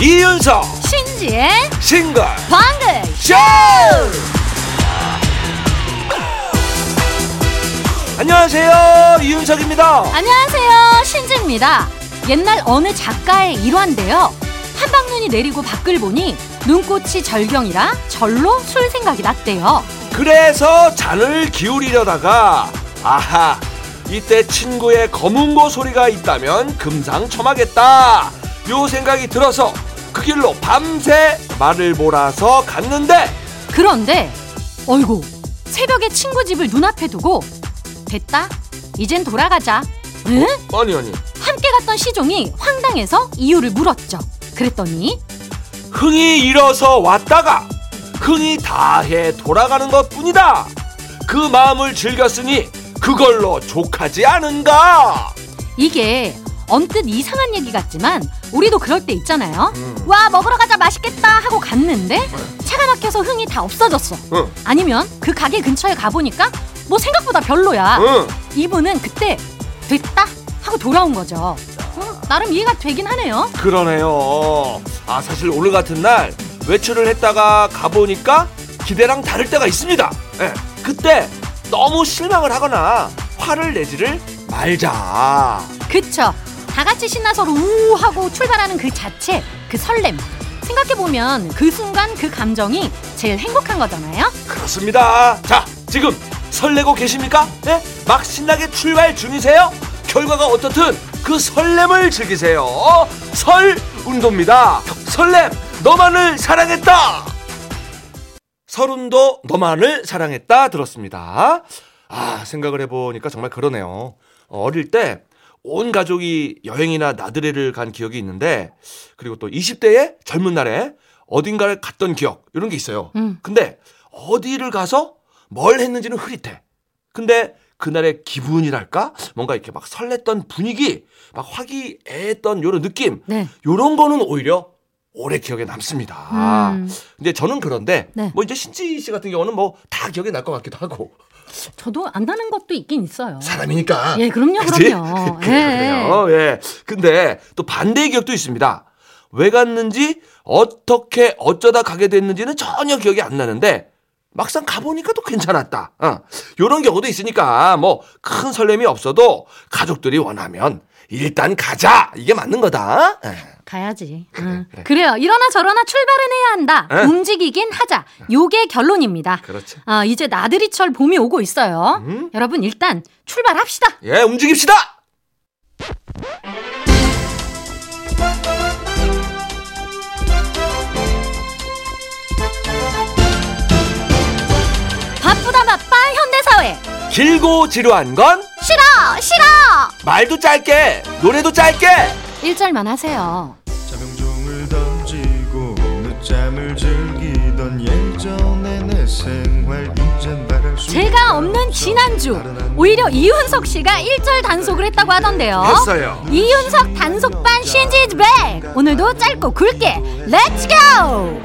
이윤석 0.00 0.64
신지의 0.88 1.50
싱글 1.80 2.24
방글 2.50 3.04
쇼! 3.14 3.34
안녕하세요 8.18 9.18
이윤석입니다. 9.22 9.98
안녕하세요 10.12 11.04
신지입니다. 11.04 11.88
옛날 12.28 12.62
어느 12.64 12.92
작가의 12.92 13.54
일화인데요. 13.64 14.34
한방눈이 14.74 15.28
내리고 15.28 15.62
밖을 15.62 16.00
보니 16.00 16.36
눈꽃이 16.66 17.22
절경이라 17.22 17.92
절로 18.08 18.58
술 18.60 18.90
생각이 18.90 19.22
났대요 19.22 19.84
그래서 20.18 20.92
잔을 20.96 21.48
기울이려다가 21.48 22.72
아하 23.04 23.56
이때 24.10 24.44
친구의 24.44 25.12
검은고 25.12 25.68
소리가 25.68 26.08
있다면 26.08 26.76
금상첨화겠다. 26.76 28.32
요 28.68 28.88
생각이 28.88 29.28
들어서 29.28 29.72
그 30.12 30.22
길로 30.22 30.54
밤새 30.60 31.38
말을 31.60 31.94
몰아서 31.94 32.64
갔는데 32.66 33.30
그런데 33.70 34.28
어이구 34.88 35.22
새벽에 35.66 36.08
친구 36.08 36.44
집을 36.44 36.66
눈앞에 36.66 37.06
두고 37.06 37.40
됐다 38.06 38.48
이젠 38.98 39.22
돌아가자. 39.22 39.82
응? 40.26 40.44
아니 40.74 40.96
아니. 40.96 41.12
함께 41.38 41.70
갔던 41.78 41.96
시종이 41.96 42.52
황당해서 42.58 43.30
이유를 43.36 43.70
물었죠. 43.70 44.18
그랬더니 44.56 45.20
흥이 45.92 46.40
일어서 46.40 46.98
왔다가 46.98 47.68
흥이 48.20 48.58
다해 48.58 49.36
돌아가는 49.36 49.88
것 49.90 50.08
뿐이다 50.08 50.66
그 51.26 51.36
마음을 51.36 51.94
즐겼으니 51.94 52.68
그걸로 53.00 53.60
족하지 53.60 54.26
않은가 54.26 55.32
이게 55.76 56.36
언뜻 56.68 57.06
이상한 57.06 57.54
얘기 57.54 57.72
같지만 57.72 58.22
우리도 58.52 58.78
그럴 58.78 59.04
때 59.04 59.12
있잖아요. 59.14 59.72
음. 59.76 59.96
와 60.06 60.28
먹으러 60.28 60.56
가자 60.58 60.76
맛있겠다 60.76 61.28
하고 61.28 61.58
갔는데 61.58 62.28
차가 62.64 62.86
막혀서 62.88 63.22
흥이 63.22 63.46
다 63.46 63.62
없어졌어. 63.62 64.16
응. 64.34 64.50
아니면 64.64 65.08
그 65.18 65.32
가게 65.32 65.60
근처에 65.62 65.94
가보니까 65.94 66.50
뭐 66.88 66.98
생각보다 66.98 67.40
별로야. 67.40 67.98
응. 68.00 68.28
이분은 68.54 69.00
그때 69.00 69.38
됐다 69.88 70.26
하고 70.62 70.76
돌아온 70.76 71.14
거죠. 71.14 71.56
어, 71.96 72.20
나름 72.28 72.52
이해가 72.52 72.74
되긴 72.74 73.06
하네요. 73.06 73.48
그러네요 73.56 74.82
아 75.06 75.22
사실 75.22 75.48
오늘 75.50 75.72
같은 75.72 76.02
날 76.02 76.34
외출을 76.68 77.06
했다가 77.08 77.68
가보니까 77.72 78.46
기대랑 78.86 79.22
다를 79.22 79.48
때가 79.48 79.66
있습니다 79.66 80.10
예, 80.40 80.54
그때 80.82 81.28
너무 81.70 82.04
실망을 82.04 82.52
하거나 82.52 83.10
화를 83.38 83.74
내지를 83.74 84.20
말자 84.50 85.60
그쵸. 85.90 86.34
다 86.68 86.84
같이 86.84 87.08
신나서 87.08 87.42
우 87.44 87.94
하고 87.98 88.30
출발하는 88.32 88.76
그 88.76 88.88
자체, 88.90 89.42
그 89.68 89.76
설렘. 89.76 90.16
생각해보면 90.62 91.48
그 91.54 91.70
순간 91.70 92.14
그 92.14 92.30
감정이 92.30 92.90
제일 93.16 93.38
행복한 93.38 93.78
거잖아요. 93.78 94.30
그렇습니다 94.46 95.40
자 95.42 95.64
지금 95.88 96.14
설레고 96.50 96.94
계십니까? 96.94 97.48
예? 97.66 97.82
막 98.06 98.24
신나게 98.24 98.70
출발 98.70 99.16
중이세요? 99.16 99.72
결과가 100.06 100.46
어떻든 100.46 100.96
그 101.22 101.38
설렘을 101.38 102.10
즐기세요 102.10 102.66
설 103.32 103.76
운동입니다 104.04 104.80
설렘 105.06 105.50
너만을 105.84 106.38
사랑했다 106.38 106.92
설운도 108.66 109.42
너만을 109.44 110.04
사랑했다 110.04 110.68
들었습니다 110.68 111.64
아 112.08 112.44
생각을 112.44 112.80
해보니까 112.82 113.28
정말 113.28 113.50
그러네요 113.50 114.16
어릴 114.48 114.90
때 114.90 115.22
온 115.64 115.92
가족이 115.92 116.60
여행이나 116.64 117.12
나들이를 117.12 117.72
간 117.72 117.92
기억이 117.92 118.16
있는데 118.18 118.72
그리고 119.16 119.36
또 119.36 119.48
20대의 119.48 120.16
젊은 120.24 120.54
날에 120.54 120.94
어딘가를 121.26 121.80
갔던 121.80 122.14
기억 122.14 122.46
이런 122.54 122.70
게 122.70 122.76
있어요 122.76 123.10
음. 123.16 123.38
근데 123.42 123.78
어디를 124.10 124.70
가서 124.70 125.16
뭘 125.48 125.80
했는지는 125.80 126.16
흐릿해. 126.16 126.62
근데 127.12 127.54
그날의 127.76 128.22
기분이랄까? 128.24 129.14
뭔가 129.34 129.54
이렇게 129.54 129.70
막 129.72 129.84
설렜던 129.84 130.48
분위기, 130.48 131.04
막 131.34 131.46
화기애애했던 131.48 132.62
요런 132.62 132.82
느낌, 132.82 133.22
네. 133.26 133.48
요런 133.66 133.96
거는 133.96 134.20
오히려 134.20 134.72
오래 135.14 135.38
기억에 135.38 135.64
남습니다. 135.64 136.70
음. 136.72 136.88
근데 137.16 137.32
저는 137.32 137.60
그런데 137.60 138.08
네. 138.14 138.30
뭐 138.34 138.44
이제 138.44 138.54
신지 138.54 139.00
씨 139.00 139.10
같은 139.10 139.30
경우는 139.30 139.54
뭐 139.54 139.74
다 139.90 140.10
기억에 140.10 140.30
날 140.30 140.44
것 140.44 140.52
같기도 140.52 140.76
하고 140.78 141.12
저도 141.76 142.06
안 142.12 142.24
나는 142.24 142.50
것도 142.50 142.74
있긴 142.74 143.02
있어요. 143.04 143.40
사람이니까. 143.42 144.16
예, 144.20 144.28
그럼요, 144.28 144.58
그치? 144.66 144.84
그럼요. 144.84 145.38
그래요. 145.40 146.26
예. 146.30 146.60
근데 146.86 147.40
또 147.56 147.64
반대의 147.64 148.10
기억도 148.10 148.32
있습니다. 148.32 148.84
왜 149.32 149.50
갔는지 149.50 150.20
어떻게 150.44 151.34
어쩌다 151.38 151.82
가게 151.82 152.08
됐는지는 152.08 152.56
전혀 152.56 152.96
기억이 152.98 153.20
안 153.22 153.36
나는데 153.36 153.90
막상 154.30 154.64
가보니까 154.64 155.12
또 155.14 155.22
괜찮았다. 155.22 155.92
어. 155.98 156.18
요런 156.60 156.82
경우도 156.82 157.08
있으니까 157.08 157.76
뭐 157.78 158.02
큰 158.20 158.52
설렘이 158.52 158.84
없어도 158.86 159.46
가족들이 159.70 160.18
원하면 160.18 160.80
일단 161.10 161.56
가자. 161.56 162.10
이게 162.16 162.34
맞는 162.34 162.60
거다. 162.60 163.18
예. 163.24 163.36
가야지. 163.64 164.26
그래, 164.32 164.46
응. 164.46 164.66
그래. 164.70 164.82
그래요. 164.82 165.16
이러나 165.18 165.48
저러나 165.50 165.82
출발은 165.84 166.24
해야 166.32 166.52
한다. 166.52 166.88
응. 166.90 167.10
움직이긴 167.10 167.70
하자. 167.72 168.04
요게 168.30 168.66
결론입니다. 168.66 169.40
그렇죠. 169.42 169.80
아, 169.86 170.04
이제 170.04 170.26
나들이철 170.26 170.92
봄이 170.92 171.18
오고 171.18 171.40
있어요. 171.40 172.02
음. 172.06 172.30
여러분 172.34 172.62
일단 172.62 173.02
출발합시다. 173.26 173.86
예, 174.04 174.22
움직입시다. 174.22 174.74
바쁘다 185.22 185.64
바빠 185.64 185.96
현대사회. 186.14 186.76
길고 187.10 187.68
지루한 187.68 188.14
건 188.14 188.42
싫어 188.68 189.18
싫어. 189.22 189.44
말도 190.04 190.38
짧게, 190.38 191.02
노래도 191.22 191.50
짧게. 191.50 191.86
1절만 192.42 192.84
하세요. 192.84 193.56
자명종을 193.90 194.68
던지고 194.68 195.74
늦잠을 196.02 196.76
즐기던 196.76 197.80
예전의 197.80 198.82
내 198.82 199.06
생활 199.06 199.90
이젠 200.18 200.46
말할 200.48 200.76
수 200.76 200.90
수가 200.90 201.38
없는 201.38 201.72
지난주 201.72 202.38
오히려 202.76 203.08
이윤석 203.08 203.66
씨가 203.66 204.02
1절 204.02 204.42
단속을 204.42 204.84
했다고 204.84 205.12
하던데요. 205.12 205.64
했어요. 205.64 206.22
이윤석 206.30 206.92
단속반 206.92 207.62
신지 207.62 208.06
is 208.08 208.16
back. 208.16 208.76
오늘도 208.76 209.16
짧고 209.16 209.50
굵게 209.50 210.26
let's 210.26 210.68
go! 210.68 211.40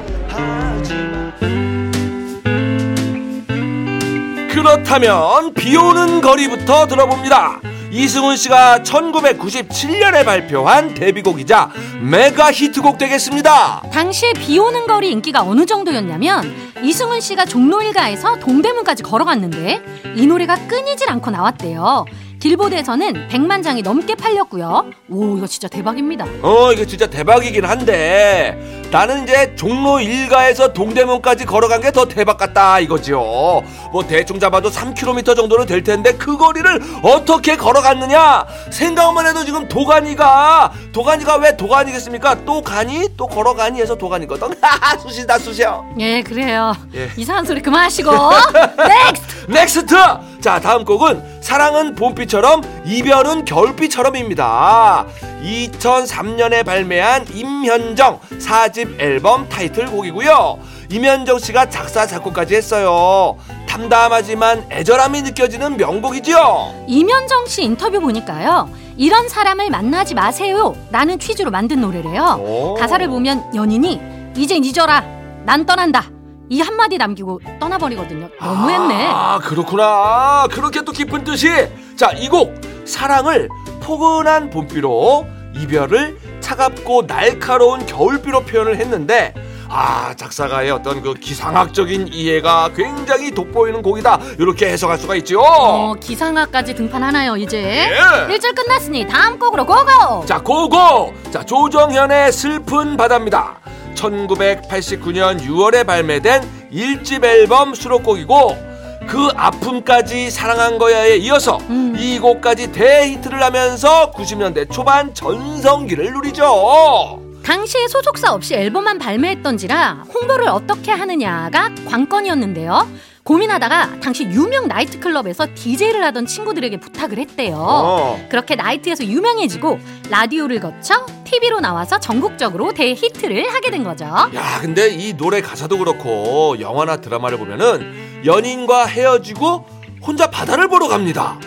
그렇다면 4.64 5.52
비 5.52 5.76
오는 5.76 6.22
거리부터 6.22 6.86
들어봅니다. 6.86 7.60
이승훈 7.90 8.34
씨가 8.38 8.78
1997년에 8.78 10.24
발표한 10.24 10.94
데뷔곡이자 10.94 11.70
메가 12.00 12.50
히트곡 12.50 12.96
되겠습니다. 12.96 13.82
당시에 13.92 14.32
비 14.32 14.58
오는 14.58 14.86
거리 14.86 15.10
인기가 15.10 15.42
어느 15.42 15.66
정도였냐면 15.66 16.72
이승훈 16.84 17.20
씨가 17.20 17.46
종로 17.46 17.82
일가에서 17.82 18.36
동대문까지 18.38 19.02
걸어갔는데 19.02 19.82
이 20.16 20.26
노래가 20.26 20.56
끊이질 20.68 21.08
않고 21.10 21.30
나왔대요. 21.30 22.04
길보드에서는 22.40 23.28
100만 23.28 23.62
장이 23.64 23.80
넘게 23.80 24.16
팔렸고요. 24.16 24.90
오 25.08 25.36
이거 25.38 25.46
진짜 25.46 25.66
대박입니다. 25.66 26.26
어, 26.42 26.72
이게 26.74 26.84
진짜 26.84 27.06
대박이긴 27.06 27.64
한데 27.64 28.84
나는 28.90 29.22
이제 29.22 29.54
종로 29.56 29.98
일가에서 29.98 30.74
동대문까지 30.74 31.46
걸어간 31.46 31.80
게 31.80 31.90
더 31.90 32.04
대박 32.06 32.36
같다 32.36 32.80
이거죠. 32.80 33.62
뭐 33.92 34.04
대충 34.06 34.38
잡아도 34.38 34.68
3km 34.68 35.34
정도는 35.36 35.64
될 35.64 35.82
텐데 35.82 36.12
그 36.18 36.36
거리를 36.36 36.80
어떻게 37.02 37.56
걸어갔느냐? 37.56 38.44
생각만 38.70 39.26
해도 39.26 39.44
지금 39.44 39.66
도가니가 39.66 40.72
도가니가 40.94 41.36
왜 41.38 41.56
도가니겠습니까? 41.56 42.44
또 42.44 42.62
가니 42.62 43.08
또 43.16 43.26
걸어가니 43.26 43.80
해서 43.80 43.96
도가니거든. 43.96 44.54
하하 44.62 44.96
수시다 44.96 45.38
수시요. 45.38 45.84
예 45.98 46.22
그래요. 46.22 46.72
예. 46.94 47.10
이상한 47.16 47.44
소리 47.44 47.60
그만하시고 47.60 48.10
Next. 48.78 49.50
Next! 49.50 49.94
자, 50.40 50.60
다음 50.60 50.84
곡은 50.84 51.42
사랑은 51.42 51.96
봄비처럼 51.96 52.62
이별은 52.86 53.44
겨울비처럼입니다. 53.44 55.06
2003년에 55.42 56.64
발매한 56.64 57.26
임현정 57.34 58.20
4집 58.38 59.00
앨범 59.00 59.48
타이틀곡이고요. 59.48 60.58
임현정 60.90 61.40
씨가 61.40 61.70
작사 61.70 62.06
작곡까지 62.06 62.54
했어요. 62.54 63.36
담담하지만 63.66 64.66
애절함이 64.70 65.22
느껴지는 65.22 65.76
명곡이죠. 65.76 66.84
이면정 66.86 67.46
씨 67.46 67.64
인터뷰 67.64 68.00
보니까요. 68.00 68.68
이런 68.96 69.28
사람을 69.28 69.70
만나지 69.70 70.14
마세요. 70.14 70.74
라는 70.90 71.18
취지로 71.18 71.50
만든 71.50 71.80
노래래요. 71.80 72.38
오. 72.40 72.74
가사를 72.74 73.06
보면 73.08 73.54
연인이 73.54 74.00
이젠 74.36 74.64
잊어라. 74.64 75.02
난 75.44 75.66
떠난다. 75.66 76.04
이 76.50 76.60
한마디 76.60 76.98
남기고 76.98 77.40
떠나버리거든요. 77.58 78.28
너무했네. 78.40 79.06
아 79.10 79.38
그렇구나. 79.42 80.46
그렇게 80.50 80.82
또 80.82 80.92
깊은 80.92 81.24
뜻이. 81.24 81.48
자 81.96 82.10
이 82.12 82.28
곡 82.28 82.54
사랑을 82.84 83.48
포근한 83.82 84.50
봄비로 84.50 85.26
이별을 85.56 86.18
차갑고 86.40 87.06
날카로운 87.06 87.86
겨울비로 87.86 88.42
표현을 88.44 88.76
했는데 88.76 89.32
아 89.68 90.14
작사가의 90.14 90.70
어떤 90.70 91.02
그 91.02 91.14
기상학적인 91.14 92.08
이해가 92.12 92.70
굉장히 92.76 93.30
돋보이는 93.30 93.82
곡이다 93.82 94.20
이렇게 94.38 94.66
해석할 94.68 94.98
수가 94.98 95.14
있죠. 95.16 95.40
어, 95.40 95.94
기상학까지 95.94 96.74
등판하나요, 96.74 97.36
이제? 97.36 97.58
예. 97.62 98.32
일절 98.32 98.54
끝났으니 98.54 99.06
다음 99.08 99.38
곡으로 99.38 99.66
고고! 99.66 100.24
자 100.26 100.38
고고 100.40 101.12
자 101.30 101.42
조정현의 101.44 102.32
슬픈 102.32 102.96
바다입니다 102.96 103.58
1989년 103.94 105.40
6월에 105.40 105.86
발매된 105.86 106.42
1집 106.72 107.24
앨범 107.24 107.74
수록곡이고 107.74 108.74
그 109.06 109.28
아픔까지 109.36 110.30
사랑한 110.30 110.78
거야에 110.78 111.16
이어서 111.18 111.58
음. 111.68 111.94
이 111.98 112.18
곡까지 112.18 112.72
대히트를 112.72 113.42
하면서 113.42 114.10
90년대 114.12 114.70
초반 114.72 115.14
전성기를 115.14 116.12
누리죠 116.12 117.23
당시에 117.44 117.88
소속사 117.88 118.32
없이 118.32 118.54
앨범만 118.54 118.98
발매했던지라 118.98 120.06
홍보를 120.12 120.48
어떻게 120.48 120.90
하느냐가 120.90 121.70
관건이었는데요. 121.86 122.88
고민하다가 123.22 124.00
당시 124.00 124.24
유명 124.24 124.68
나이트클럽에서 124.68 125.48
DJ를 125.54 126.02
하던 126.04 126.26
친구들에게 126.26 126.78
부탁을 126.78 127.18
했대요. 127.18 127.56
어. 127.56 128.26
그렇게 128.30 128.54
나이트에서 128.54 129.04
유명해지고 129.04 129.78
라디오를 130.10 130.60
거쳐 130.60 131.06
TV로 131.24 131.60
나와서 131.60 132.00
전국적으로 132.00 132.72
대히트를 132.72 133.48
하게 133.52 133.70
된 133.70 133.82
거죠. 133.82 134.04
야 134.04 134.58
근데 134.60 134.88
이 134.88 135.14
노래 135.14 135.40
가사도 135.40 135.78
그렇고 135.78 136.58
영화나 136.60 136.96
드라마를 136.96 137.38
보면은 137.38 138.24
연인과 138.24 138.86
헤어지고 138.86 139.66
혼자 140.02 140.30
바다를 140.30 140.68
보러 140.68 140.88
갑니다 140.88 141.38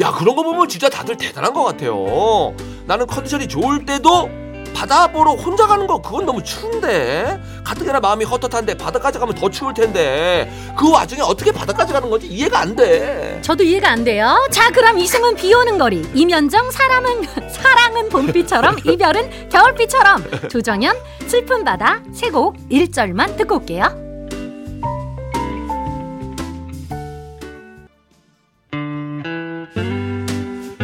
야 0.00 0.10
그런 0.12 0.34
거 0.34 0.42
보면 0.42 0.68
진짜 0.68 0.88
다들 0.88 1.16
대단한 1.16 1.52
것 1.52 1.62
같아요 1.62 2.54
나는 2.86 3.06
컨디션이 3.06 3.46
좋을 3.46 3.84
때도 3.84 4.39
바다 4.74 5.06
보러 5.06 5.32
혼자 5.32 5.66
가는 5.66 5.86
거 5.86 6.00
그건 6.00 6.24
너무 6.26 6.42
추운데. 6.42 7.40
가뜩이나 7.64 8.00
마음이 8.00 8.24
헛헛한데 8.24 8.74
바다까지 8.74 9.18
가면 9.18 9.34
더 9.34 9.48
추울 9.50 9.74
텐데. 9.74 10.50
그 10.76 10.90
와중에 10.90 11.20
어떻게 11.22 11.52
바다까지 11.52 11.92
가는 11.92 12.08
건지 12.08 12.26
이해가 12.28 12.60
안 12.60 12.74
돼. 12.74 13.38
저도 13.42 13.62
이해가 13.62 13.90
안 13.90 14.04
돼요. 14.04 14.36
자, 14.50 14.70
그럼 14.70 14.98
이승은 14.98 15.34
비 15.36 15.52
오는 15.54 15.76
거리, 15.78 16.08
이면정 16.14 16.70
사람은 16.70 17.22
사랑은 17.50 18.08
봄비처럼 18.08 18.76
이별은 18.84 19.48
겨울비처럼. 19.50 20.48
조정현 20.48 20.96
슬픈 21.26 21.64
바다 21.64 22.00
세곡 22.12 22.56
1절만 22.70 23.36
듣고 23.36 23.56
올게요. 23.56 23.84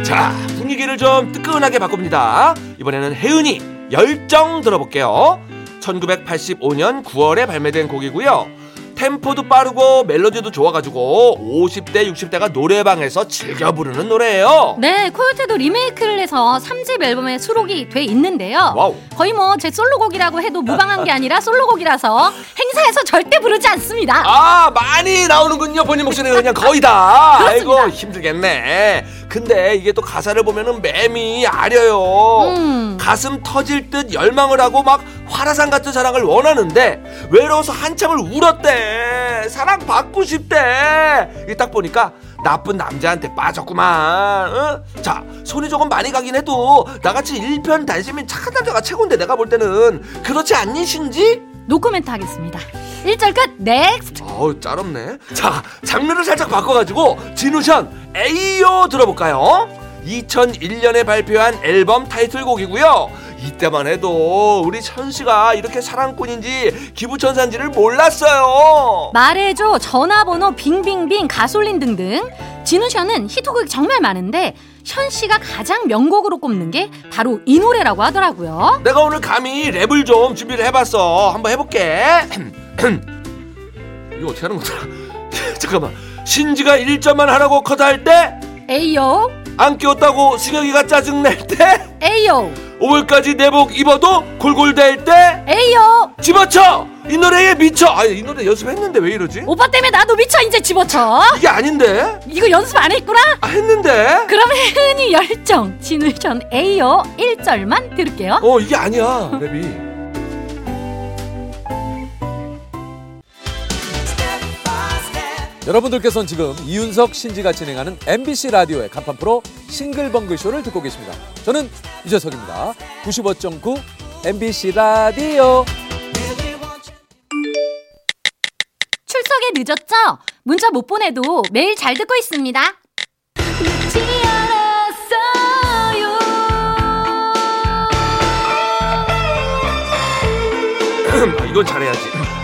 자 0.03 0.31
분위기를 0.57 0.97
좀 0.97 1.31
뜨끈하게 1.31 1.79
바꿉니다. 1.79 2.55
이번에는 2.79 3.13
혜은이 3.13 3.76
열정 3.91 4.61
들어볼게요. 4.61 5.41
1985년 5.81 7.03
9월에 7.03 7.47
발매된 7.47 7.87
곡이고요. 7.87 8.47
템포도 8.95 9.43
빠르고 9.43 10.05
멜로디도 10.05 10.49
좋아가지고 10.49 11.37
50대 11.39 12.11
60대가 12.11 12.51
노래방에서 12.51 13.27
즐겨 13.27 13.71
부르는 13.71 14.09
노래예요. 14.09 14.77
네, 14.79 15.11
코요테도 15.11 15.55
리메이크를 15.55 16.17
해서 16.19 16.57
3집 16.59 17.03
앨범에 17.03 17.37
수록이 17.37 17.89
돼 17.89 18.01
있는데요. 18.05 18.73
Wow. 18.75 18.95
거의 19.15 19.33
뭐 19.33 19.55
제 19.59 19.69
솔로곡이라고 19.69 20.41
해도 20.41 20.63
무방한 20.63 21.03
게 21.03 21.11
아니라 21.11 21.39
솔로곡이라서 21.39 22.31
행사에서 22.59 23.03
절대 23.03 23.39
부르지 23.39 23.67
않습니다. 23.67 24.23
아 24.25 24.71
많이 24.71 25.27
나오는군요 25.27 25.83
본인 25.83 26.05
목소리가 26.05 26.35
그냥 26.35 26.55
거의 26.55 26.81
다. 26.81 27.37
아이고 27.45 27.89
힘들겠네 27.89 29.05
근데 29.29 29.75
이게 29.75 29.91
또 29.91 30.01
가사를 30.01 30.41
보면은 30.43 30.81
맴이 30.81 31.45
아려요 31.47 32.53
음. 32.55 32.97
가슴 32.99 33.41
터질 33.43 33.89
듯 33.89 34.13
열망을 34.13 34.59
하고 34.61 34.83
막 34.83 35.01
활화산 35.27 35.69
같은 35.69 35.91
사랑을 35.91 36.23
원하는데 36.23 37.27
외로워서 37.29 37.73
한참을 37.73 38.19
울었대 38.19 39.47
사랑 39.49 39.79
받고 39.79 40.23
싶대 40.23 41.45
이 41.49 41.53
딱 41.53 41.71
보니까 41.71 42.13
나쁜 42.43 42.77
남자한테 42.77 43.33
빠졌구만 43.35 44.55
어? 44.55 44.83
자 45.01 45.23
손이 45.43 45.69
조금 45.69 45.89
많이 45.89 46.11
가긴 46.11 46.35
해도 46.35 46.85
나같이 47.01 47.37
일편 47.37 47.85
단심인 47.85 48.27
착한 48.27 48.53
남자가 48.53 48.81
최고인데 48.81 49.17
내가 49.17 49.35
볼 49.35 49.49
때는 49.49 50.01
그렇지 50.23 50.55
않니 50.55 50.85
신지? 50.85 51.41
노코멘트 51.67 52.09
하겠습니다. 52.09 52.59
1절 53.07 53.33
끝, 53.33 53.53
next! 53.57 54.21
어우 54.23 54.59
짤없네. 54.59 55.17
자 55.33 55.63
장르를 55.85 56.25
살짝 56.25 56.49
바꿔가지고 56.49 57.17
지누션 57.35 58.11
A-Yo 58.15 58.87
들어볼까요? 58.91 59.69
2001년에 60.05 61.05
발표한 61.05 61.57
앨범 61.63 62.07
타이틀곡이고요. 62.07 63.09
이때만 63.45 63.87
해도 63.87 64.61
우리 64.65 64.81
천 64.81 65.11
씨가 65.11 65.53
이렇게 65.53 65.79
사랑꾼인지 65.79 66.91
기부천사인지를 66.95 67.69
몰랐어요. 67.69 69.11
말해줘, 69.13 69.77
전화번호, 69.79 70.51
빙빙빙, 70.55 71.27
가솔린 71.27 71.79
등등. 71.79 72.27
진우 72.65 72.89
션은 72.89 73.29
히트곡이 73.29 73.67
정말 73.69 74.01
많은데 74.01 74.53
현 74.85 75.09
씨가 75.09 75.39
가장 75.39 75.87
명곡으로 75.87 76.39
꼽는 76.39 76.71
게 76.71 76.89
바로 77.11 77.39
이 77.45 77.59
노래라고 77.59 78.03
하더라고요. 78.03 78.81
내가 78.83 79.01
오늘 79.01 79.21
감히 79.21 79.71
랩을 79.71 80.05
좀 80.05 80.35
준비를 80.35 80.65
해봤어. 80.65 81.29
한번 81.31 81.51
해볼게 81.51 82.03
이거 84.17 84.27
어떻게 84.29 84.41
하는 84.41 84.57
거더라? 84.57 84.81
잠깐만. 85.59 85.91
신지가 86.25 86.77
1점만 86.79 87.25
하라고 87.27 87.61
커다할 87.61 88.03
때 88.03 88.33
에이요, 88.69 89.29
안 89.57 89.77
끼웠다고 89.77 90.37
승혁이가 90.37 90.85
짜증낼 90.87 91.47
때 91.47 91.81
에이요, 92.01 92.51
5월까지 92.81 93.37
내복 93.37 93.77
입어도 93.79 94.23
골골댈 94.39 95.05
때 95.05 95.43
에이요. 95.47 96.11
집어쳐! 96.21 96.85
이 97.09 97.15
노래에 97.17 97.55
미쳐! 97.55 97.87
아 97.87 98.03
이 98.05 98.21
노래 98.21 98.45
연습했는데 98.45 98.99
왜 98.99 99.11
이러지? 99.11 99.43
오빠 99.47 99.67
때문에 99.71 99.89
나도 99.89 100.15
미쳐 100.17 100.41
이제 100.41 100.59
집어쳐. 100.59 101.21
이게 101.37 101.47
아닌데? 101.47 102.19
이거 102.27 102.49
연습 102.49 102.75
안 102.75 102.91
했구나? 102.91 103.19
아 103.39 103.47
했는데? 103.47 104.25
그럼 104.27 104.49
혜은이 104.51 105.13
열정, 105.13 105.79
진우션 105.79 106.41
에이요? 106.51 107.03
1절만 107.17 107.95
들을게요. 107.95 108.39
어 108.43 108.59
이게 108.59 108.75
아니야 108.75 109.29
랩이 109.31 109.86
여러분들께서는 115.67 116.25
지금 116.27 116.55
이윤석 116.65 117.13
신지가 117.13 117.51
진행하는 117.51 117.99
MBC 118.07 118.51
라디오의 118.51 118.87
간판 118.89 119.17
프로 119.17 119.43
싱글벙글 119.69 120.37
쇼를 120.37 120.63
듣고 120.63 120.81
계십니다. 120.81 121.13
저는 121.43 121.69
유재석입니다. 122.05 122.73
95.9 123.03 123.77
MBC 124.25 124.71
라디오. 124.71 125.65
출석에 129.05 129.51
늦었죠? 129.55 130.19
문자 130.43 130.69
못 130.69 130.87
보내도 130.87 131.43
매일 131.51 131.75
잘 131.75 131.95
듣고 131.95 132.15
있습니다. 132.15 132.61
늦지 133.35 133.99
않았어요. 134.25 136.07
아, 141.41 141.45
이건 141.45 141.65
잘해야지 141.65 141.99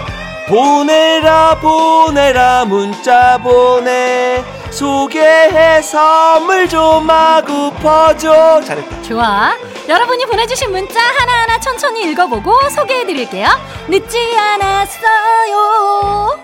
보내라 0.54 1.60
보내라 1.60 2.66
문자 2.66 3.40
보내 3.40 4.44
소개해 4.70 5.82
선물 5.82 6.70
좀 6.70 7.10
하고 7.10 7.72
퍼줘 7.72 8.62
잘했다 8.62 9.02
좋아. 9.02 9.58
여러분이 9.90 10.28
보내주신 10.28 10.70
문자 10.70 11.00
하나하나 11.00 11.60
천천히 11.60 12.04
읽어보고 12.04 12.70
소개해드릴게요. 12.70 13.48
늦지 13.88 14.38
않았어요. 14.38 16.40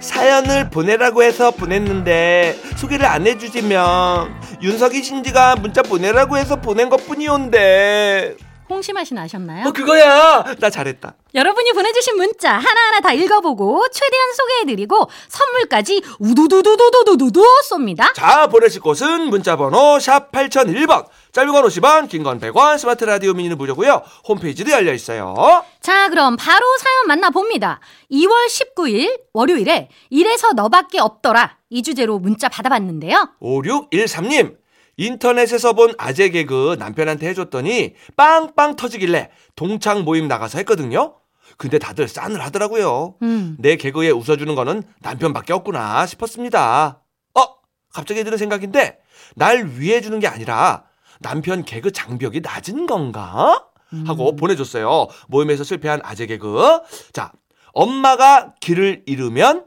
사연을 0.00 0.68
보내라고 0.68 1.22
해서 1.22 1.52
보냈는데 1.52 2.58
소개를 2.76 3.06
안 3.06 3.28
해주시면 3.28 4.40
윤석이 4.62 5.02
신지가 5.02 5.56
문자 5.56 5.82
보내라고 5.82 6.36
해서 6.36 6.56
보낸 6.56 6.88
것 6.90 6.98
뿐이온데 7.06 8.36
홍시 8.68 8.92
맛이 8.92 9.14
나셨나요? 9.14 9.66
어 9.66 9.72
그거야 9.72 10.44
나 10.60 10.70
잘했다 10.70 11.14
여러분이 11.34 11.72
보내주신 11.72 12.16
문자 12.16 12.52
하나하나 12.52 13.00
다 13.00 13.12
읽어보고 13.12 13.86
최대한 13.90 14.32
소개해드리고 14.32 15.08
선물까지 15.28 16.02
우두두두두두두두 16.20 17.42
쏩니다. 17.70 18.14
자 18.14 18.46
보내실 18.48 18.80
곳은 18.80 19.28
문자번호 19.30 19.98
샵 19.98 20.30
8001번 20.30 21.06
짧은 21.32 21.52
건 21.52 21.64
50원 21.64 22.08
긴 22.08 22.22
건 22.22 22.40
100원 22.40 22.78
스마트 22.78 23.04
라디오 23.04 23.32
미니는 23.34 23.56
무료고요 23.56 24.02
홈페이지도 24.26 24.70
열려 24.72 24.92
있어요 24.92 25.34
자, 25.80 26.08
그럼 26.10 26.36
바로 26.36 26.64
사연 26.78 27.06
만나봅니다. 27.06 27.80
2월 28.10 28.30
19일 28.48 29.20
월요일에 29.32 29.88
이래서 30.10 30.52
너밖에 30.52 30.98
없더라 31.00 31.56
이 31.70 31.82
주제로 31.82 32.18
문자 32.18 32.48
받아봤는데요. 32.48 33.30
5613님 33.40 34.56
인터넷에서 34.98 35.72
본 35.72 35.94
아재 35.96 36.28
개그 36.28 36.76
남편한테 36.78 37.28
해줬더니 37.28 37.94
빵빵 38.16 38.76
터지길래 38.76 39.30
동창 39.56 40.04
모임 40.04 40.28
나가서 40.28 40.58
했거든요. 40.58 41.14
근데 41.56 41.78
다들 41.78 42.06
싸늘하더라고요. 42.08 43.14
음. 43.22 43.56
내 43.58 43.76
개그에 43.76 44.10
웃어주는 44.10 44.54
거는 44.54 44.82
남편밖에 45.00 45.52
없구나 45.54 46.04
싶었습니다. 46.06 47.00
어? 47.38 47.42
갑자기 47.92 48.22
드는 48.22 48.36
생각인데 48.36 48.98
날 49.36 49.66
위해 49.78 50.00
주는 50.02 50.20
게 50.20 50.26
아니라 50.28 50.84
남편 51.20 51.64
개그 51.64 51.92
장벽이 51.92 52.40
낮은 52.40 52.86
건가? 52.86 53.66
하고 54.06 54.36
보내줬어요. 54.36 55.08
모임에서 55.28 55.64
실패한 55.64 56.00
아재 56.04 56.26
개그. 56.26 56.80
자, 57.12 57.32
엄마가 57.72 58.54
길을 58.60 59.02
잃으면 59.06 59.64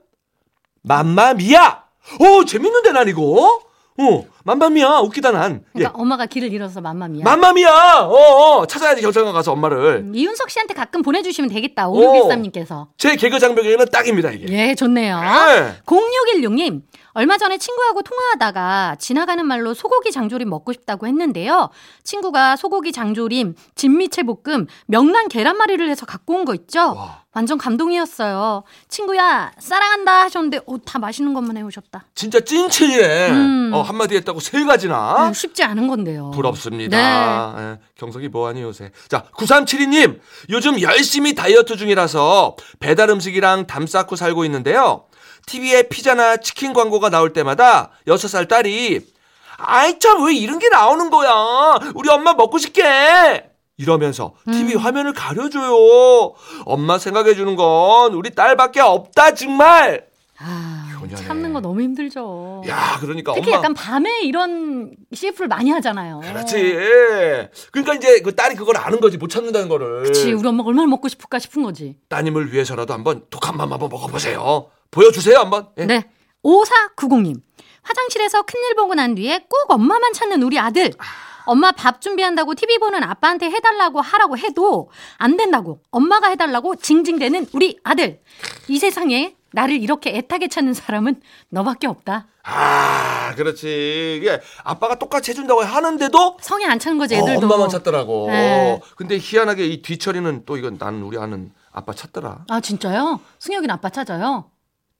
맘마미야. 0.84 1.84
오 2.20 2.46
재밌는데 2.46 2.92
난 2.92 3.08
이거. 3.08 3.62
어 3.96 4.26
맘마미야 4.44 5.00
웃기다 5.02 5.32
난. 5.32 5.64
예. 5.76 5.80
그러니까 5.80 6.00
엄마가 6.02 6.26
길을 6.26 6.52
잃어서 6.52 6.82
맘마미야. 6.82 7.24
맘마미야. 7.24 8.00
어, 8.02 8.60
어 8.60 8.66
찾아야지 8.66 9.02
경찰관 9.02 9.34
가서 9.34 9.52
엄마를. 9.52 10.04
음, 10.06 10.16
이윤석 10.16 10.50
씨한테 10.50 10.74
가끔 10.74 11.02
보내주시면 11.04 11.50
되겠다. 11.52 11.88
오. 11.90 12.00
5613님께서. 12.28 12.88
제 12.98 13.16
개그 13.16 13.40
장벽에는 13.40 13.86
딱입니다 13.92 14.32
이게. 14.32 14.52
예, 14.52 14.74
좋네요. 14.76 15.20
네. 15.20 15.74
0616님, 15.86 16.82
얼마 17.14 17.38
전에 17.38 17.58
친구하고 17.58 18.02
통화하다가 18.02 18.96
지나가는 19.00 19.46
말로 19.46 19.74
소고기 19.74 20.12
장조림 20.12 20.50
먹고 20.50 20.74
싶다고 20.74 21.06
했는데요. 21.08 21.70
친구가 22.04 22.56
소고기 22.56 22.92
장조림, 22.92 23.56
진미채 23.76 24.24
볶음, 24.24 24.66
명란 24.88 25.28
계란말이를 25.30 25.90
해서 25.90 26.06
갖고 26.06 26.34
온 26.36 26.44
거 26.46 26.54
있죠? 26.56 26.94
와. 26.96 27.24
완전 27.36 27.58
감동이었어요. 27.58 28.64
친구야, 28.90 29.52
사랑한다 29.58 30.24
하셨는데, 30.24 30.60
오, 30.66 30.78
다 30.80 31.00
맛있는 31.00 31.34
것만 31.34 31.58
해오셨다. 31.58 32.06
진짜 32.14 32.40
찐친이네. 32.40 33.30
음. 33.32 33.72
어, 33.74 33.82
한마디 33.82 34.16
했다고 34.16 34.40
세 34.40 34.64
가지나. 34.66 35.30
음, 35.30 35.34
쉽지 35.34 35.64
않은 35.64 35.88
건데요. 35.88 36.32
부럽습니다. 36.32 37.54
네. 37.58 37.64
예, 37.64 37.80
경석이 37.98 38.28
뭐하니 38.28 38.62
요새. 38.62 38.92
자, 39.08 39.24
9372님. 39.38 40.20
요즘 40.50 40.80
열심히 40.82 41.34
다이어트 41.34 41.76
중이라서 41.78 42.56
배달 42.80 43.10
음식이랑 43.10 43.66
담 43.68 43.88
쌓고 43.88 44.16
살고 44.16 44.46
있는데요. 44.46 45.06
TV에 45.46 45.84
피자나 45.84 46.38
치킨 46.38 46.74
광고가 46.74 47.10
나올 47.10 47.34
때마다 47.34 47.92
6살 48.08 48.48
딸이 48.48 49.02
아이 49.58 50.00
참 50.00 50.24
왜 50.26 50.34
이런 50.36 50.60
게 50.60 50.70
나오는 50.70 51.10
거야. 51.10 51.80
우리 51.96 52.10
엄마 52.10 52.34
먹고 52.34 52.58
싶게. 52.58 53.50
이러면서 53.78 54.34
TV 54.52 54.76
화면을 54.76 55.14
가려줘요. 55.14 56.34
엄마 56.66 56.98
생각해 56.98 57.34
주는 57.36 57.56
건 57.56 58.14
우리 58.14 58.30
딸밖에 58.32 58.80
없다 58.82 59.34
정말. 59.34 60.06
아. 60.40 60.80
참는 61.16 61.52
거 61.54 61.60
너무 61.60 61.82
힘들죠. 61.82 62.64
야, 62.68 62.98
그러니까 63.02 63.34
특히 63.34 63.50
엄마 63.50 63.58
약간 63.58 63.74
밤에 63.74 64.22
이런 64.22 64.96
CF를 65.14 65.48
많이 65.50 65.70
하잖아요. 65.72 66.22
그렇지. 66.22 66.78
그러니까 67.72 67.94
이제 67.96 68.22
그 68.22 68.34
딸이 68.34 68.56
그걸 68.56 68.78
아는 68.78 69.02
거지 69.02 69.18
못 69.18 69.28
참는다는 69.28 69.68
거를. 69.68 70.04
그치, 70.04 70.32
우리 70.32 70.48
엄마가 70.48 70.70
얼마나 70.70 70.88
먹고 70.88 71.10
싶을까 71.10 71.40
싶은 71.40 71.62
거지. 71.64 71.98
따님을 72.08 72.54
위해서라도 72.54 72.94
한번 72.94 73.24
독한 73.30 73.58
맘 73.58 73.72
한번 73.74 73.90
먹어보세요. 73.90 74.68
보여주세요 74.94 75.38
한번. 75.40 75.68
예. 75.78 75.86
네. 75.86 76.10
5490님. 76.44 77.42
화장실에서 77.82 78.44
큰일 78.44 78.76
보고 78.76 78.94
난 78.94 79.16
뒤에 79.16 79.46
꼭 79.50 79.66
엄마만 79.72 80.14
찾는 80.14 80.42
우리 80.44 80.58
아들. 80.60 80.92
엄마 81.46 81.72
밥 81.74 82.00
준비한다고 82.00 82.56
TV 82.56 82.78
보는 82.78 83.04
아빠한테 83.04 83.48
해달라고 83.50 84.00
하라고 84.00 84.38
해도 84.38 84.90
안 85.18 85.36
된다고 85.36 85.80
엄마가 85.92 86.30
해달라고 86.30 86.78
징징대는 86.78 87.48
우리 87.54 87.78
아들. 87.84 88.22
이 88.70 88.80
세상에 88.80 89.36
나를 89.52 89.82
이렇게 89.82 90.16
애타게 90.18 90.48
찾는 90.48 90.74
사람은 90.74 91.22
너밖에 91.50 91.88
없다. 91.88 92.28
아, 92.44 93.34
그렇지. 93.36 94.18
이게 94.22 94.42
아빠가 94.64 94.96
똑같이 94.98 95.32
해준다고 95.32 95.62
하는데도 95.62 96.38
성에 96.42 96.66
안 96.66 96.80
차는 96.80 96.98
거지 96.98 97.16
어, 97.16 97.20
애들도. 97.20 97.46
엄마만 97.46 97.70
찾더라고. 97.70 98.28
네. 98.30 98.80
근데 98.96 99.18
희한하게 99.20 99.66
이 99.68 99.82
뒤처리는 99.82 100.44
또 100.46 100.56
이건 100.58 100.78
나는 100.80 101.04
우리 101.04 101.18
아는 101.18 101.52
아빠 101.74 101.94
찾더라. 101.94 102.46
아 102.50 102.60
진짜요? 102.62 103.20
승혁이는 103.40 103.74
아빠 103.74 103.90
찾아요. 103.90 104.50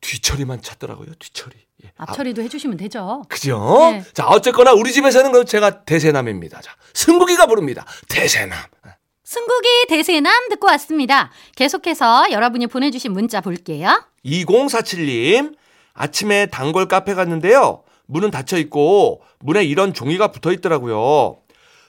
뒤처리만 0.04 0.62
찾더라고요. 0.62 1.16
뒤처리. 1.18 1.56
예. 1.86 1.92
아, 1.98 2.04
앞처리도 2.04 2.42
해주시면 2.44 2.78
되죠. 2.78 3.24
그죠? 3.30 3.92
네. 3.92 4.04
자, 4.14 4.28
어쨌거나 4.28 4.74
우리 4.74 4.92
집에서는 4.92 5.32
그 5.32 5.46
제가 5.46 5.86
대세남입니다. 5.86 6.62
자, 6.62 6.74
승국이가 6.94 7.48
부릅니다. 7.48 7.86
대세남. 8.10 8.60
승국이 9.24 9.68
대세남 9.88 10.50
듣고 10.50 10.68
왔습니다. 10.68 11.32
계속해서 11.56 12.32
여러분이 12.32 12.68
보내주신 12.68 13.14
문자 13.14 13.42
볼게요. 13.42 14.04
2047님, 14.26 15.56
아침에 15.94 16.48
단골 16.48 16.88
카페 16.88 17.14
갔는데요. 17.16 17.84
문은 18.06 18.30
닫혀 18.30 18.58
있고, 18.58 19.24
문에 19.40 19.64
이런 19.64 19.94
종이가 19.94 20.32
붙어 20.32 20.52
있더라고요. 20.52 21.38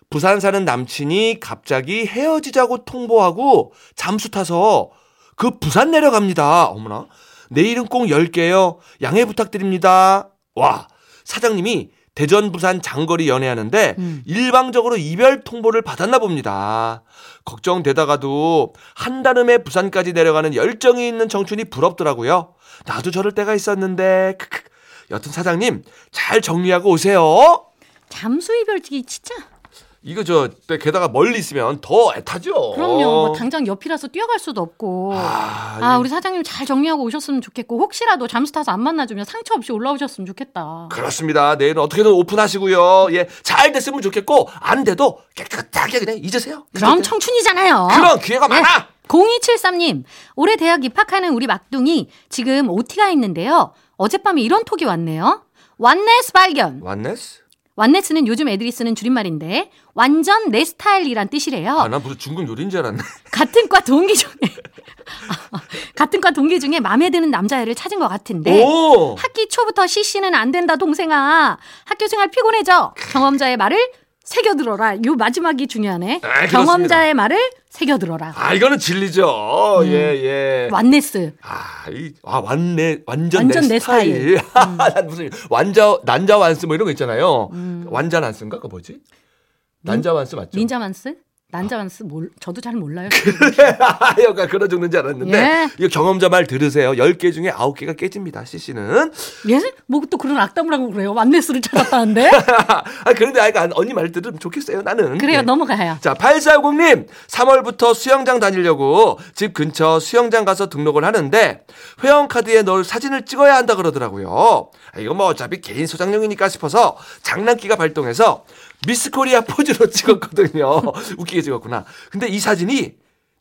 부산 0.09 0.39
사는 0.41 0.65
남친이 0.65 1.41
갑자기 1.41 2.07
헤어지자고 2.07 2.85
통보하고 2.85 3.73
잠수 3.97 4.31
타서 4.31 4.91
그 5.35 5.59
부산 5.59 5.91
내려갑니다. 5.91 6.67
어머나. 6.67 7.09
내일은 7.51 7.87
꼭 7.87 8.05
10개요. 8.07 8.79
양해 9.03 9.25
부탁드립니다. 9.25 10.31
와, 10.55 10.89
사장님이 11.25 11.91
대전 12.15 12.53
부산 12.53 12.81
장거리 12.81 13.29
연애하는데 13.29 13.97
음. 13.99 14.23
일방적으로 14.25 14.97
이별 14.97 15.43
통보를 15.43 15.83
받았나 15.83 16.21
봅니다. 16.21 17.03
걱정되다가도 17.45 18.75
한달음에 18.95 19.59
부산까지 19.59 20.13
내려가는 20.13 20.55
열정이 20.55 21.07
있는 21.09 21.29
청춘이 21.29 21.65
부럽더라고요. 21.65 22.55
나도 22.87 23.11
저럴 23.11 23.33
때가 23.33 23.55
있었는데 23.55 24.37
크크. 24.39 24.63
여튼 25.11 25.33
사장님 25.33 25.83
잘 26.13 26.41
정리하고 26.41 26.91
오세요. 26.91 27.67
잠수 28.09 28.55
이별기 28.61 29.05
진짜 29.05 29.35
이거 30.07 30.23
저 30.23 30.49
게다가 30.69 31.09
멀리 31.09 31.39
있으면 31.39 31.81
더 31.81 32.13
애타죠. 32.15 32.73
그럼요. 32.75 33.05
뭐 33.05 33.33
당장 33.33 33.67
옆이라서 33.67 34.09
뛰어갈 34.09 34.39
수도 34.39 34.61
없고. 34.61 35.15
아, 35.15 35.79
아, 35.81 35.95
이- 35.97 35.99
우리 36.01 36.11
사장님 36.11 36.43
잘 36.45 36.67
정리하고 36.67 37.03
오셨으면 37.05 37.41
좋겠고 37.41 37.79
혹시라도 37.81 38.29
잠수 38.29 38.53
타서 38.53 38.71
안 38.73 38.83
만나주면 38.83 39.25
상처 39.25 39.55
없이 39.55 39.73
올라오셨으면 39.73 40.27
좋겠다. 40.27 40.89
그렇습니다. 40.93 41.55
내일은 41.57 41.81
어떻게든 41.83 42.11
오픈하시고요. 42.13 43.09
예, 43.13 43.29
잘 43.43 43.73
됐으면 43.73 44.03
좋겠고 44.03 44.51
안 44.61 44.85
돼도 44.85 45.21
깨끗하게 45.35 46.01
그냥 46.01 46.19
잊으세요. 46.19 46.67
그럼. 46.75 47.01
청춘이잖아요. 47.01 47.89
그런 47.91 48.19
기회가 48.21 48.47
네. 48.47 48.61
많아. 48.61 48.89
0273님, 49.09 50.05
올해 50.37 50.57
대학 50.57 50.85
입학하는 50.85 51.31
우리 51.33 51.47
막둥이 51.47 52.09
지금 52.29 52.69
OT가 52.69 53.09
있는데요. 53.11 53.73
어젯밤에 53.97 54.43
이런 54.43 54.65
톡이 54.65 54.85
왔네요. 54.85 55.43
완네스 55.79 56.33
발견. 56.33 56.81
완네스? 56.83 57.44
완네스는 57.77 58.27
요즘 58.29 58.49
애들이 58.49 58.71
쓰는 58.71 58.95
줄임말인데 58.95 59.71
완전 59.95 60.51
내 60.51 60.65
스타일이란 60.65 61.29
뜻이래요. 61.29 61.77
아, 61.77 61.89
난 61.89 62.01
무슨 62.03 62.19
중국 62.19 62.47
요리인 62.49 62.71
줄 62.71 62.81
알았네. 62.81 62.99
같은 63.33 63.69
과 63.69 63.81
동기 63.81 64.15
중에 64.15 64.31
같은 65.97 66.21
과 66.21 66.31
동기 66.31 66.61
중에 66.61 66.79
마음에 66.81 67.11
드는 67.11 67.31
남자애를 67.31 67.75
찾은 67.75 67.99
것 67.99 68.09
같은데 68.09 68.63
오! 68.63 69.17
학기 69.17 69.49
초부터 69.49 69.87
CC는 69.87 70.35
안 70.35 70.53
된다 70.53 70.77
동생아. 70.77 71.59
학교 71.85 72.07
생활 72.07 72.31
피곤해져. 72.31 72.95
경험자의 73.13 73.57
말을 73.57 73.91
새겨들어라. 74.25 74.97
요 75.07 75.15
마지막이 75.17 75.67
중요하네. 75.67 76.21
아. 76.23 76.47
경험자의 76.47 77.15
말을 77.15 77.39
새겨들어라. 77.71 78.33
아, 78.37 78.55
이거는 78.55 78.79
진리죠. 78.79 79.81
음. 79.83 79.87
예, 79.87 79.93
예. 80.25 80.69
완네스. 80.73 81.35
아, 81.43 81.89
이, 81.91 82.13
아, 82.23 82.39
완내, 82.41 83.01
완전, 83.07 83.43
완전 83.43 83.63
내 83.65 83.69
내 83.69 83.79
스타일. 83.79 84.39
스타일. 84.39 84.41
음. 84.69 84.77
난 84.79 85.07
무슨, 85.07 85.31
완자, 85.51 85.99
난자 86.05 86.39
완스 86.39 86.67
뭐 86.67 86.75
이런 86.75 86.87
거 86.87 86.91
있잖아요. 86.93 87.51
완자 87.87 88.21
난스인가? 88.21 88.57
그거 88.57 88.69
뭐지? 88.69 88.99
난자 89.83 90.13
완스 90.15 90.35
맞죠? 90.37 90.57
닌자만스? 90.59 91.17
난자만스? 91.55 92.03
몰, 92.05 92.31
저도 92.41 92.61
잘 92.61 92.75
몰라요. 92.75 93.09
약간 94.29 94.49
그런 94.49 94.69
종류인 94.69 94.91
줄 94.91 94.99
알았는데. 95.01 95.39
예. 95.39 95.69
이거 95.79 95.87
경험자 95.89 96.29
말 96.29 96.49
들으세요. 96.49 96.93
10개 96.93 97.33
중에 97.33 97.51
9개가 97.53 97.97
깨집니다, 97.97 98.45
CC는. 98.45 99.13
예? 99.51 99.61
뭐 99.87 100.03
또 100.11 100.19
그런 100.19 100.37
악담을 100.39 100.73
하고 100.75 100.91
그래요. 100.91 101.13
완네스를 101.15 101.61
찾았다는데? 101.61 102.29
아, 102.35 103.13
그런데 103.15 103.41
아이가 103.41 103.69
언니 103.75 103.95
말 103.95 104.11
들으면 104.11 104.39
좋겠어요, 104.41 104.83
나는. 104.83 105.17
그래요. 105.19 105.39
예. 105.39 105.43
넘어가요. 105.43 105.97
자, 106.01 106.15
8450님, 106.15 107.07
3월부터 107.29 107.95
수영장 107.95 108.41
다니려고 108.41 109.19
집 109.37 109.55
근처 109.55 110.01
수영장 110.01 110.45
가서 110.45 110.69
등록을 110.69 111.05
하는데, 111.05 111.65
회원카드에 112.03 112.63
넣을 112.63 112.83
사진을 112.85 113.27
찍어야 113.27 113.55
한다 113.55 113.77
그러더라고요. 113.77 114.71
아, 114.93 114.99
이거 114.99 115.15
뭐 115.15 115.27
어차피 115.27 115.61
개인 115.61 115.87
소장용이니까 115.87 116.49
싶어서 116.49 116.97
장난기가 117.23 117.77
발동해서 117.77 118.45
미스 118.87 119.11
코리아 119.11 119.41
포즈로 119.43 119.89
찍었거든요. 119.91 120.83
웃기게 121.19 121.43
찍었구나. 121.43 121.85
근데 122.11 122.29
이 122.29 122.39
사진이 122.39 122.93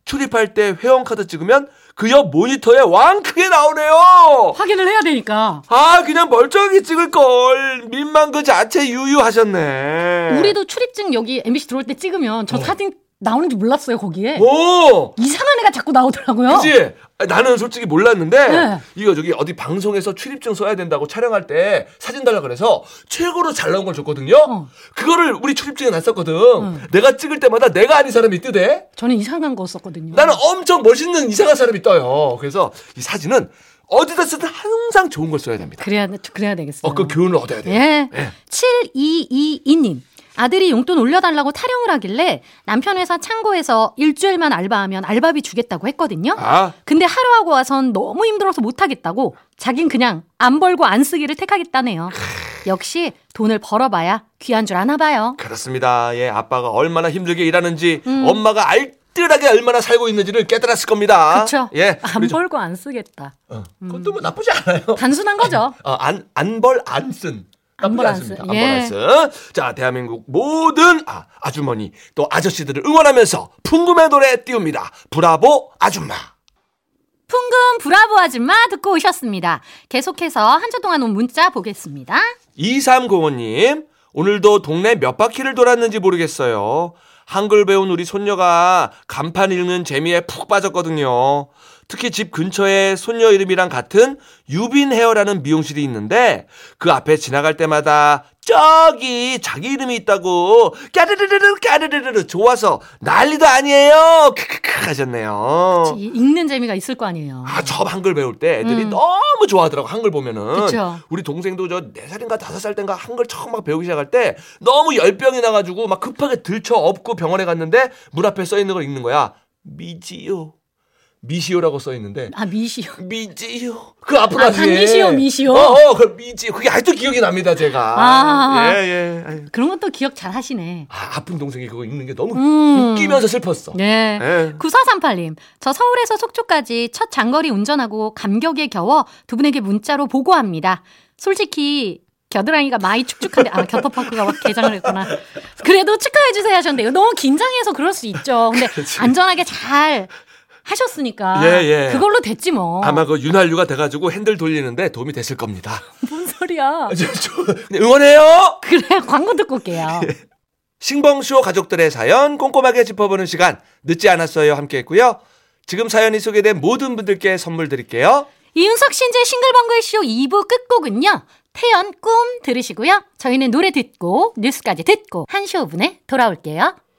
출입할 0.06 0.54
때 0.54 0.76
회원카드 0.82 1.28
찍으면 1.28 1.70
그 1.96 2.10
옆 2.10 2.32
모니터에 2.32 2.80
왕 2.80 3.22
크게 3.22 3.48
나오네요! 3.50 4.54
확인을 4.56 4.88
해야 4.88 5.00
되니까. 5.02 5.62
아, 5.68 6.02
그냥 6.04 6.28
멀쩡하게 6.30 6.82
찍을걸. 6.82 7.90
민망 7.90 8.32
그 8.32 8.42
자체 8.44 8.88
유유하셨네. 8.90 10.38
우리도 10.40 10.66
출입증 10.66 11.14
여기 11.14 11.42
MBC 11.46 11.68
들어올 11.68 11.84
때 11.84 11.94
찍으면 11.94 12.48
저 12.48 12.58
사진 12.58 12.94
나오는지 13.24 13.56
몰랐어요 13.56 13.98
거기에. 13.98 14.38
오! 14.40 15.14
이상한 15.18 15.60
애가 15.62 15.72
자꾸 15.72 15.92
나오더라고요. 15.92 16.50
어. 16.50 16.58
그지? 16.58 16.94
나는 17.28 17.58
솔직히 17.58 17.86
몰랐는데 17.86 18.48
네. 18.50 18.80
이거 18.96 19.16
저기 19.16 19.34
어디 19.36 19.56
방송에서 19.56 20.14
출입증 20.14 20.54
써야 20.54 20.76
된다고 20.76 21.08
촬영할 21.08 21.48
때 21.48 21.88
사진 22.00 22.24
달라 22.24 22.42
그래서 22.42 22.84
최고로 23.10 23.54
잘 23.54 23.72
나온 23.72 23.86
걸 23.86 23.94
줬거든요. 23.94 24.36
어. 24.48 24.68
그거를 24.96 25.34
우리 25.42 25.56
출입증에 25.56 25.90
놨었거든. 25.90 26.90
내가 26.92 27.18
찍을 27.18 27.40
때마다 27.40 27.70
내가 27.70 27.98
아닌 27.98 28.12
사람이 28.12 28.42
뜨대. 28.42 28.88
저는 28.96 29.16
이상한 29.16 29.56
거 29.56 29.66
썼거든요. 29.66 30.16
나는 30.16 30.34
엄청 30.38 30.84
멋있는 30.84 31.30
이상한 31.30 31.56
사람이 31.56 31.82
떠요. 31.82 32.38
그래서 32.40 32.72
이 32.98 33.02
사진은 33.02 33.50
어디다 33.88 34.26
쓰든 34.26 34.48
항상 34.50 35.10
좋은 35.10 35.30
걸 35.30 35.40
써야 35.40 35.58
됩니다. 35.58 35.84
그래야 35.84 36.08
그래야 36.08 36.56
되겠어요. 36.56 36.82
어, 36.90 36.94
그 36.94 37.08
교훈을 37.08 37.36
얻어야 37.38 37.62
돼요. 37.62 37.74
예. 37.74 38.10
예. 38.14 38.32
7222님. 38.50 40.02
아들이 40.36 40.72
용돈 40.72 40.98
올려달라고 40.98 41.52
타령을 41.52 41.90
하길래 41.92 42.42
남편 42.66 42.98
회사 42.98 43.18
창고에서 43.18 43.94
일주일만 43.98 44.52
알바하면 44.54 45.06
알바비 45.06 45.42
주겠다고 45.42 45.88
했거든요. 45.90 46.36
아. 46.38 46.74
근데 46.86 47.06
하루 47.06 47.34
하고 47.36 47.52
와선 47.52 47.94
너무 47.94 48.26
힘들어서 48.26 48.62
못하겠다고 48.62 49.36
자긴 49.58 49.90
그냥 49.90 50.24
안 50.38 50.60
벌고 50.60 50.86
안 50.86 51.04
쓰기를 51.04 51.36
택하겠다네요. 51.36 52.10
역시 52.68 53.12
돈을 53.34 53.60
벌어봐야 53.60 54.24
귀한 54.40 54.66
줄 54.66 54.78
아나 54.78 54.98
봐요. 54.98 55.36
그렇습니다. 55.38 56.16
예, 56.16 56.30
아빠가 56.30 56.70
얼마나 56.70 57.10
힘들게 57.10 57.46
일하는지, 57.46 58.02
음. 58.08 58.26
엄마가 58.28 58.70
알뜰하게 58.70 59.48
얼마나 59.50 59.82
살고 59.82 60.08
있는지를 60.10 60.48
깨달았을 60.48 60.86
겁니다. 60.86 61.34
그렇죠. 61.46 61.70
예. 61.76 62.00
안. 62.02 62.28
벌고 62.28 62.58
안 62.58 62.76
쓰겠다. 62.76 63.34
어, 63.50 63.64
그것도 63.82 64.12
뭐 64.14 64.22
나쁘지 64.22 64.50
않아요. 64.52 64.96
단순한 64.98 65.38
거죠. 65.38 65.74
어, 65.84 65.94
안, 65.94 66.28
안 66.34 66.62
벌, 66.62 66.82
안 66.86 67.12
쓴. 67.12 67.46
안 67.84 67.96
나쁘지 67.96 68.08
않습니다. 68.08 68.44
쓴. 68.44 68.50
안 68.50 68.56
예. 68.56 69.30
자, 69.54 69.74
대한민국 69.76 70.24
모든 70.28 71.02
아, 71.08 71.26
아주머니, 71.42 71.92
또 72.16 72.28
아저씨들을 72.32 72.84
응원하면서 72.86 73.52
풍금의 73.64 74.10
노래 74.10 74.44
띄웁니다. 74.44 74.90
브라보 75.10 75.72
아줌마. 75.80 76.16
풍금 77.28 77.78
브라보 77.82 78.20
아줌마 78.20 78.54
듣고 78.70 78.94
오셨습니다. 78.94 79.62
계속해서 79.90 80.46
한 80.46 80.70
주 80.72 80.80
동안 80.82 81.02
온 81.04 81.14
문자 81.14 81.50
보겠습니다. 81.50 82.16
2305님, 82.58 83.86
오늘도 84.14 84.62
동네 84.62 84.96
몇 84.96 85.18
바퀴를 85.18 85.56
돌았는지 85.56 86.00
모르겠어요. 86.00 86.94
한글 87.26 87.66
배운 87.66 87.90
우리 87.90 88.06
손녀가 88.06 88.92
간판 89.08 89.52
읽는 89.52 89.86
재미에 89.86 90.22
푹 90.22 90.48
빠졌거든요. 90.48 91.48
특히 91.94 92.10
집 92.10 92.32
근처에 92.32 92.96
손녀 92.96 93.32
이름이랑 93.32 93.70
같은 93.70 94.18
유빈 94.50 94.92
헤어라는 94.92 95.44
미용실이 95.44 95.84
있는데 95.84 96.48
그 96.80 96.92
앞에 96.92 97.18
지나갈 97.18 97.56
때마다 97.56 98.24
저기 98.42 99.40
자기 99.40 99.68
이름이 99.68 99.96
있다고 99.98 100.74
까르르르르 100.92 101.54
까르르르 101.62 102.26
좋아서 102.26 102.82
난리도 103.02 103.46
아니에요. 103.46 104.34
크크크 104.36 104.88
하셨네요. 104.88 105.94
이- 105.98 106.06
읽는 106.16 106.48
재미가 106.48 106.74
있을 106.74 106.96
거 106.96 107.06
아니에요. 107.06 107.46
아, 107.48 107.62
처음 107.62 107.86
한글 107.88 108.16
배울 108.16 108.40
때 108.40 108.62
애들이 108.62 108.86
음. 108.86 108.90
너무 108.90 109.46
좋아하더라고, 109.48 109.88
한글 109.88 110.10
보면은. 110.10 110.62
그쵸. 110.66 110.98
우리 111.10 111.22
동생도 111.22 111.68
저 111.68 111.92
4살인가 111.94 112.40
5살 112.40 112.76
땐가 112.76 112.96
한글 112.96 113.28
처음 113.28 113.52
막 113.52 113.64
배우기 113.64 113.86
시작할 113.86 114.10
때 114.10 114.36
너무 114.62 114.96
열병이 114.96 115.42
나가지고 115.42 115.86
막 115.88 116.00
급하게 116.00 116.38
들쳐 116.42 116.74
업고 116.74 117.14
병원에 117.14 117.46
갔는데 117.46 117.92
문 118.14 118.26
앞에 118.26 118.46
써 118.46 118.58
있는 118.58 118.74
걸 118.74 118.82
읽는 118.84 119.04
거야. 119.04 119.34
미지요. 119.62 120.54
미시오라고 121.26 121.80
써 121.80 121.94
있는데. 121.94 122.30
아 122.34 122.46
미시오. 122.46 122.92
미지요. 123.00 123.94
그 124.02 124.18
앞으로 124.18 124.44
아. 124.44 124.52
단미시오, 124.52 125.12
미시오? 125.12 125.54
어, 125.54 125.72
어, 125.72 125.94
그 125.96 126.16
미지요. 126.18 126.52
그게 126.52 126.70
아직도 126.70 126.92
기억이 126.92 127.22
납니다, 127.22 127.56
제가. 127.56 127.96
아. 127.98 128.74
예, 128.76 129.24
예. 129.26 129.46
그런 129.54 129.70
것도 129.70 129.90
기억 129.90 130.16
잘 130.16 130.32
하시네. 130.32 130.88
아, 130.90 131.18
아픈 131.18 131.38
동생이 131.38 131.68
그거 131.68 131.86
읽는 131.86 132.06
게 132.06 132.14
너무 132.14 132.36
음. 132.36 132.92
웃기면서 132.92 133.28
슬펐어. 133.28 133.74
네. 133.76 134.20
예. 134.22 134.54
9438님, 134.60 135.38
저 135.62 135.72
서울에서 135.72 136.18
속초까지 136.18 136.90
첫 136.92 137.10
장거리 137.10 137.50
운전하고 137.50 138.14
감격에 138.14 138.68
겨워 138.68 139.06
두 139.26 139.38
분에게 139.38 139.62
문자로 139.62 140.08
보고합니다. 140.08 140.84
솔직히 141.16 142.02
겨드랑이가 142.32 142.80
많이 142.80 143.06
축축한데, 143.06 143.52
아, 143.54 143.64
겨터파크가 143.64 144.26
막 144.26 144.36
개장을 144.44 144.74
했구나. 144.74 145.06
그래도 145.64 145.98
축하해 145.98 146.34
주세요 146.34 146.56
하셨는데, 146.56 146.84
이거 146.84 146.92
너무 146.92 147.12
긴장해서 147.16 147.74
그럴 147.74 147.94
수 147.94 148.08
있죠. 148.08 148.52
근데 148.52 148.68
안전하게 149.00 149.44
잘 149.44 150.08
하셨으니까. 150.64 151.42
예, 151.46 151.64
예. 151.66 151.92
그걸로 151.92 152.20
됐지 152.22 152.52
뭐. 152.52 152.82
아마 152.84 153.06
그 153.06 153.20
윤활유가 153.20 153.66
돼가지고 153.66 154.12
핸들 154.12 154.38
돌리는데 154.38 154.90
도움이 154.90 155.14
됐을 155.14 155.38
겁니다. 155.38 155.82
뭔 156.10 156.26
소리야. 156.26 156.90
저, 156.98 157.12
저, 157.14 157.32
응원해요! 157.74 158.60
그래, 158.62 158.82
광고 159.06 159.36
듣고 159.36 159.56
올게요. 159.56 160.02
싱벙쇼 160.80 161.42
가족들의 161.42 161.92
사연 161.92 162.38
꼼꼼하게 162.38 162.84
짚어보는 162.84 163.26
시간 163.26 163.60
늦지 163.84 164.10
않았어요 164.10 164.54
함께 164.56 164.80
했고요. 164.80 165.20
지금 165.66 165.88
사연이 165.88 166.20
소개된 166.20 166.60
모든 166.60 166.98
분들께 166.98 167.38
선물 167.38 167.70
드릴게요. 167.70 168.28
이윤석 168.54 168.94
신재 168.94 169.24
싱글벙글 169.24 169.82
쇼 169.82 170.02
2부 170.02 170.48
끝곡은요. 170.48 171.22
태연 171.54 171.94
꿈 172.02 172.14
들으시고요. 172.44 173.04
저희는 173.18 173.52
노래 173.52 173.72
듣고 173.72 174.34
뉴스까지 174.38 174.84
듣고 174.84 175.26
한시 175.30 175.58
5분에 175.58 176.00
돌아올게요. 176.08 176.76